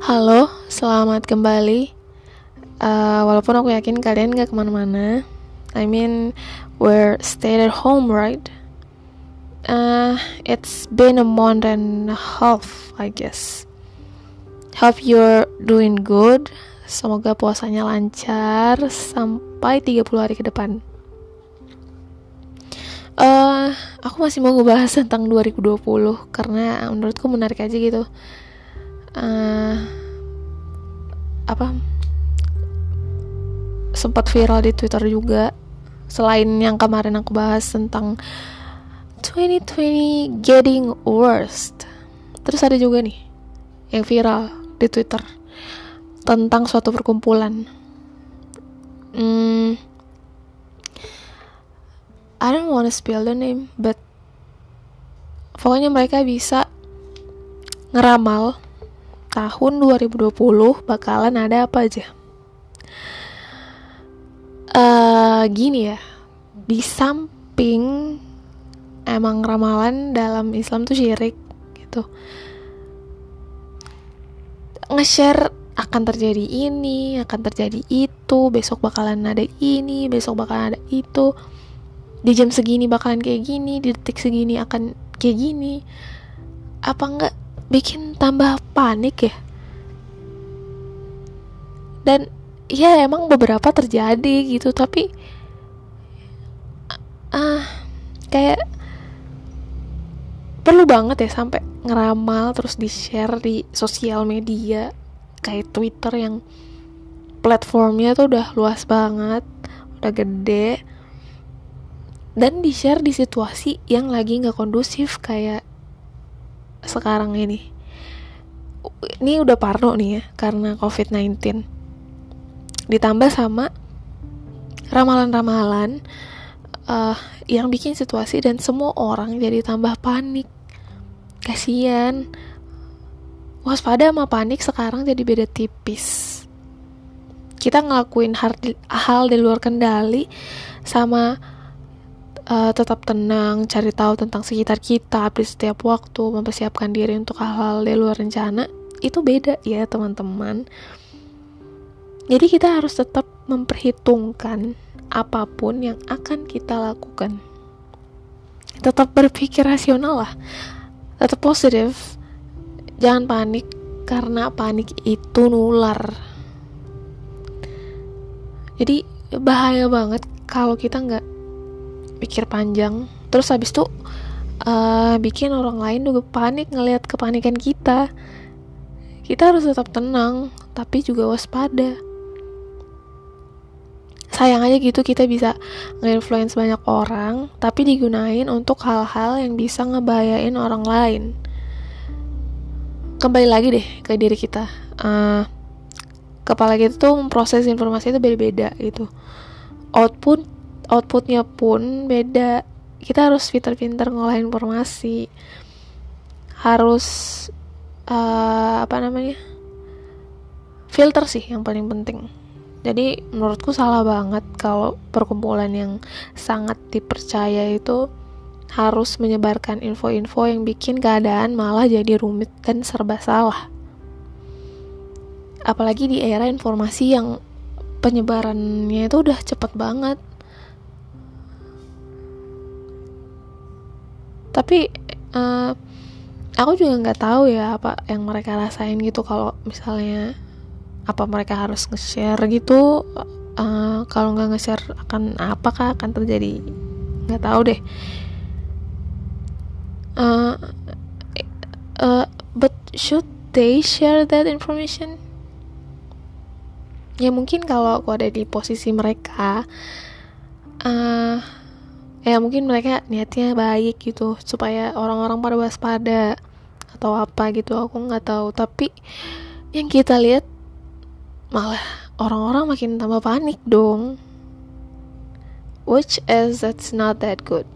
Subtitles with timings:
[0.00, 1.92] Halo, selamat kembali.
[2.80, 5.22] Uh, walaupun aku yakin kalian gak ke mana-mana.
[5.76, 6.34] I mean,
[6.82, 8.42] we're stay at home, right?
[9.70, 13.68] Uh, it's been a month and a half, I guess.
[14.80, 16.50] Hope you're doing good.
[16.90, 20.82] Semoga puasanya lancar sampai 30 hari ke depan.
[23.14, 25.78] Uh, aku masih mau ngebahas tentang 2020
[26.32, 28.08] karena menurutku menarik aja gitu
[29.16, 29.76] uh,
[31.46, 31.66] apa?
[33.94, 35.50] Sempat viral di Twitter juga.
[36.10, 38.18] Selain yang kemarin aku bahas tentang
[39.22, 41.86] 2020 getting worst.
[42.42, 43.18] Terus ada juga nih
[43.90, 45.20] yang viral di Twitter
[46.24, 47.66] tentang suatu perkumpulan.
[49.10, 49.74] Hmm,
[52.40, 54.00] I don't wanna spill the name but
[55.60, 56.64] pokoknya mereka bisa
[57.92, 58.56] ngeramal
[59.30, 60.34] tahun 2020
[60.84, 62.04] bakalan ada apa aja.
[64.70, 65.98] Uh, gini ya,
[66.66, 68.14] di samping
[69.06, 71.34] emang ramalan dalam Islam tuh syirik
[71.78, 72.06] gitu.
[74.90, 81.34] Nge-share akan terjadi ini, akan terjadi itu, besok bakalan ada ini, besok bakalan ada itu.
[82.20, 85.80] Di jam segini bakalan kayak gini, di detik segini akan kayak gini.
[86.84, 87.34] Apa enggak
[87.70, 89.34] bikin tambah panik ya.
[92.04, 92.26] Dan
[92.66, 95.10] ya emang beberapa terjadi gitu tapi
[97.30, 97.62] ah uh,
[98.30, 98.66] kayak
[100.66, 104.90] perlu banget ya sampai ngeramal terus di share di sosial media.
[105.40, 106.44] Kayak Twitter yang
[107.40, 109.40] platformnya tuh udah luas banget
[110.00, 110.80] udah gede
[112.36, 115.60] dan di share di situasi yang lagi nggak kondusif kayak
[116.84, 117.72] sekarang ini.
[119.20, 121.64] Ini udah parno nih ya karena covid-19
[122.90, 123.70] ditambah sama
[124.90, 126.02] ramalan-ramalan
[126.90, 130.50] uh, yang bikin situasi dan semua orang jadi tambah panik.
[131.40, 132.28] Kasian.
[133.60, 136.36] Waspada sama panik sekarang jadi beda tipis.
[137.60, 140.24] Kita ngelakuin hal di, hal di luar kendali
[140.80, 141.36] sama
[142.50, 147.86] uh, tetap tenang, cari tahu tentang sekitar kita di setiap waktu, mempersiapkan diri untuk hal-hal
[147.86, 148.66] di luar rencana,
[149.00, 150.66] itu beda ya teman-teman.
[152.26, 154.74] Jadi kita harus tetap memperhitungkan
[155.10, 157.38] apa pun yang akan kita lakukan.
[158.82, 160.32] Tetap berpikir rasional lah,
[161.18, 162.18] tetap positif,
[162.98, 163.66] jangan panik
[164.06, 165.98] karena panik itu nular.
[168.78, 169.04] Jadi
[169.36, 171.29] bahaya banget kalau kita nggak
[172.20, 173.08] pikir panjang.
[173.32, 173.88] Terus habis itu
[174.68, 178.12] uh, bikin orang lain juga panik ngelihat kepanikan kita.
[179.24, 181.96] Kita harus tetap tenang tapi juga waspada.
[184.30, 185.58] Sayang aja gitu kita bisa
[186.00, 191.22] nge-influence banyak orang tapi digunain untuk hal-hal yang bisa ngebahayain orang lain.
[193.20, 194.64] Kembali lagi deh ke diri kita.
[195.00, 195.44] Uh,
[196.46, 199.06] kepala kita tuh memproses informasi itu beda-beda gitu.
[199.92, 200.59] Output
[200.90, 202.66] outputnya pun beda.
[203.00, 205.30] Kita harus pinter-pinter ngolah informasi.
[206.60, 207.06] Harus
[208.10, 209.38] uh, apa namanya?
[210.90, 212.28] Filter sih yang paling penting.
[212.82, 215.92] Jadi menurutku salah banget kalau perkumpulan yang
[216.32, 218.08] sangat dipercaya itu
[218.72, 223.68] harus menyebarkan info-info yang bikin keadaan malah jadi rumit dan serba salah.
[225.60, 227.36] Apalagi di era informasi yang
[228.00, 230.16] penyebarannya itu udah cepet banget
[234.60, 234.92] tapi
[235.32, 235.72] uh,
[236.60, 240.36] aku juga nggak tahu ya apa yang mereka rasain gitu kalau misalnya
[241.08, 243.08] apa mereka harus nge-share gitu.
[243.56, 246.60] Uh, kalau nggak nge-share akan apakah akan terjadi?
[247.24, 247.80] Nggak tahu deh.
[250.20, 250.60] Uh,
[252.04, 253.24] uh, but should
[253.56, 255.16] they share that information?
[257.16, 259.64] Ya mungkin kalau aku ada di posisi mereka
[260.84, 261.59] uh,
[262.20, 266.22] ya mungkin mereka niatnya baik gitu supaya orang-orang pada waspada
[266.92, 268.52] atau apa gitu aku nggak tahu.
[268.52, 268.92] Tapi
[269.72, 270.44] yang kita lihat
[271.48, 271.80] malah
[272.20, 274.20] orang-orang makin tambah panik dong.
[275.88, 277.66] Which is that's not that good.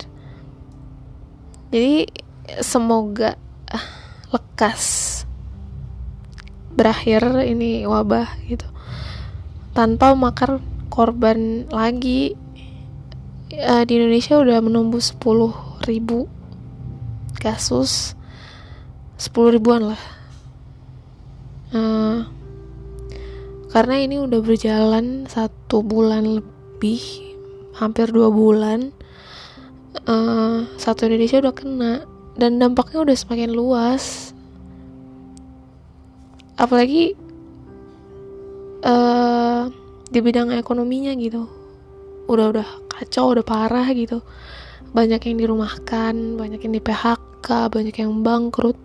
[1.73, 2.06] Jadi
[2.61, 3.40] semoga
[3.73, 3.87] uh,
[4.31, 5.25] lekas
[6.76, 8.69] berakhir ini wabah gitu.
[9.75, 10.62] Tanpa makar
[10.93, 12.38] korban lagi
[13.60, 16.26] uh, di Indonesia udah menembus 10 ribu
[17.38, 18.18] kasus.
[19.20, 20.02] 10 ribuan lah.
[21.74, 22.26] Uh,
[23.74, 27.02] karena ini udah berjalan satu bulan lebih
[27.74, 28.94] hampir dua bulan
[30.06, 31.94] uh, satu Indonesia udah kena.
[32.34, 34.34] Dan dampaknya udah semakin luas.
[36.54, 37.18] Apalagi
[38.86, 39.66] uh,
[40.10, 41.63] di bidang ekonominya gitu
[42.26, 44.21] udah udah kacau udah parah gitu.
[44.94, 48.79] Banyak yang dirumahkan banyak yang di PHK banyak yang bangkrut.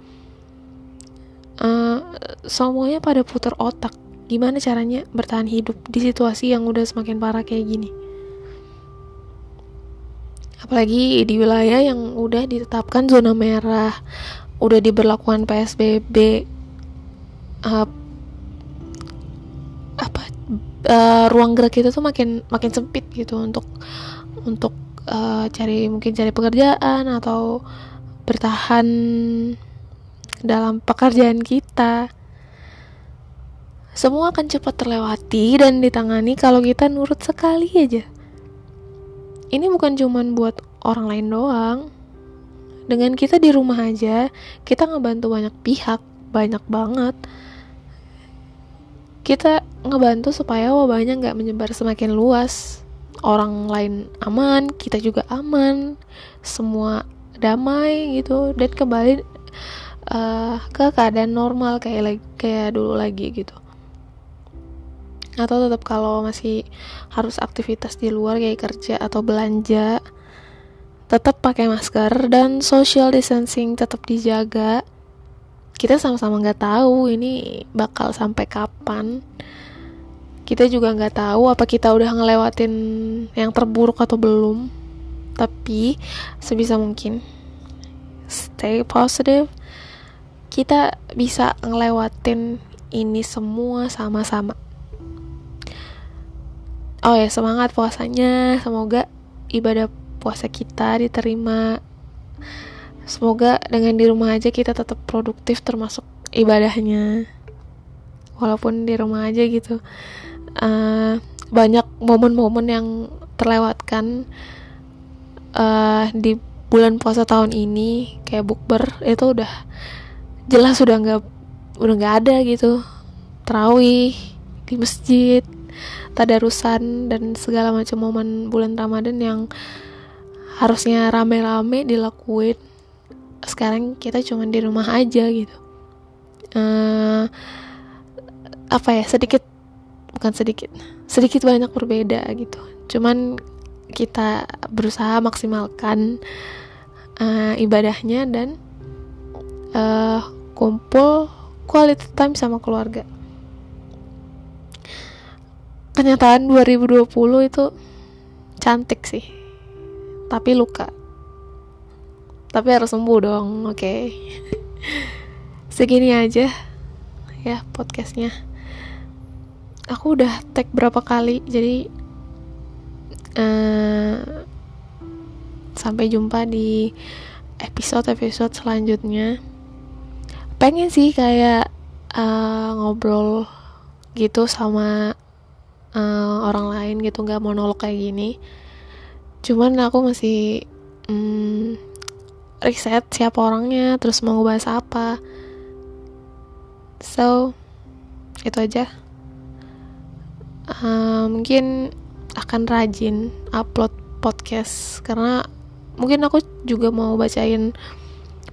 [1.60, 2.00] Uh,
[2.48, 3.92] semuanya pada putar otak.
[4.30, 7.90] Gimana caranya bertahan hidup di situasi yang udah semakin parah kayak gini?
[10.60, 13.96] Apalagi di wilayah yang udah ditetapkan zona merah
[14.60, 16.44] udah diberlakukan PSBB
[17.64, 17.88] uh,
[20.00, 20.22] apa
[20.90, 23.66] uh, ruang gerak kita tuh makin makin sempit gitu untuk
[24.44, 24.74] untuk
[25.06, 27.62] uh, cari mungkin cari pekerjaan atau
[28.25, 28.88] bertahan
[30.42, 32.10] dalam pekerjaan kita.
[33.94, 38.07] Semua akan cepat terlewati dan ditangani kalau kita nurut sekali aja.
[39.50, 41.80] Ini bukan cuman buat orang lain doang.
[42.90, 44.34] Dengan kita di rumah aja
[44.66, 46.02] kita ngebantu banyak pihak
[46.34, 47.13] banyak banget
[49.30, 52.81] kita ngebantu supaya wabahnya nggak menyebar semakin luas
[53.22, 53.94] orang lain
[54.26, 55.94] aman, kita juga aman,
[56.42, 57.06] semua
[57.38, 59.22] damai gitu dan kembali
[60.10, 63.54] uh, ke keadaan normal kayak kayak dulu lagi gitu.
[65.38, 66.66] Atau tetap kalau masih
[67.14, 70.02] harus aktivitas di luar kayak kerja atau belanja,
[71.06, 74.81] tetap pakai masker dan social distancing tetap dijaga.
[75.80, 79.24] Kita sama-sama nggak tahu ini bakal sampai kapan.
[80.44, 82.74] Kita juga nggak tahu apa kita udah ngelewatin
[83.31, 84.68] yang terburuk atau belum.
[85.40, 85.96] Tapi
[86.44, 87.24] sebisa mungkin
[88.28, 89.48] stay positive.
[90.52, 92.60] Kita bisa ngelewatin
[92.92, 94.60] ini semua sama-sama.
[97.08, 98.60] Oh ya semangat puasanya.
[98.60, 99.08] Semoga
[99.48, 99.88] ibadah
[100.20, 101.80] puasa kita diterima
[103.10, 107.26] semoga dengan di rumah aja kita tetap produktif termasuk ibadahnya.
[108.40, 109.84] Walaupun di rumah aja gitu
[110.56, 111.20] uh,
[111.50, 112.88] banyak momen-momen yang
[113.36, 114.30] terlewatkan
[115.58, 116.38] uh, di
[116.70, 119.50] bulan puasa tahun ini kayak bukber itu udah
[120.46, 121.22] jelas udah nggak
[121.82, 122.86] udah nggak ada gitu.
[123.44, 124.14] Terawih
[124.70, 125.42] di masjid
[126.14, 129.40] tadarusan dan segala macam momen bulan Ramadan yang
[130.62, 132.69] harusnya rame-rame dilakuin
[133.46, 135.58] sekarang kita cuma di rumah aja gitu.
[136.56, 137.30] Uh,
[138.70, 139.46] apa ya sedikit
[140.18, 140.70] bukan sedikit
[141.06, 142.60] sedikit banyak berbeda gitu.
[142.90, 143.38] Cuman
[143.94, 146.22] kita berusaha maksimalkan
[147.22, 148.58] uh, ibadahnya dan
[149.74, 150.22] uh,
[150.58, 151.30] kumpul
[151.70, 153.06] quality time sama keluarga.
[155.94, 157.12] Kenyataan 2020
[157.44, 157.64] itu
[158.60, 159.40] cantik sih
[160.30, 160.92] tapi luka
[162.50, 163.78] tapi harus sembuh dong oke.
[163.78, 164.01] Okay.
[165.75, 166.51] segini aja
[167.46, 168.36] ya podcastnya.
[169.90, 171.90] Aku udah tag berapa kali jadi
[173.40, 174.46] uh,
[175.80, 176.92] sampai jumpa di
[177.63, 179.40] episode-episode selanjutnya.
[180.59, 181.71] Pengen sih kayak
[182.14, 183.47] uh, ngobrol
[184.14, 185.16] gitu sama
[185.95, 188.35] uh, orang lain gitu nggak monolog kayak gini.
[189.42, 190.68] Cuman aku masih
[191.07, 191.49] um,
[192.59, 195.19] riset siapa orangnya terus mau ngebahas apa.
[196.99, 197.56] So
[198.44, 198.85] itu aja.
[200.69, 201.89] Uh, mungkin
[202.37, 203.89] akan rajin upload
[204.21, 205.42] podcast karena
[205.97, 207.73] mungkin aku juga mau bacain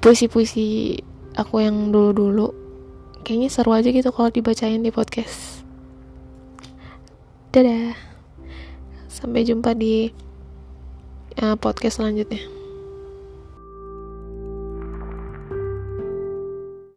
[0.00, 0.98] puisi-puisi
[1.34, 2.54] aku yang dulu-dulu.
[3.26, 5.66] Kayaknya seru aja gitu kalau dibacain di podcast.
[7.50, 7.98] Dadah.
[9.10, 10.14] Sampai jumpa di
[11.42, 12.55] uh, podcast selanjutnya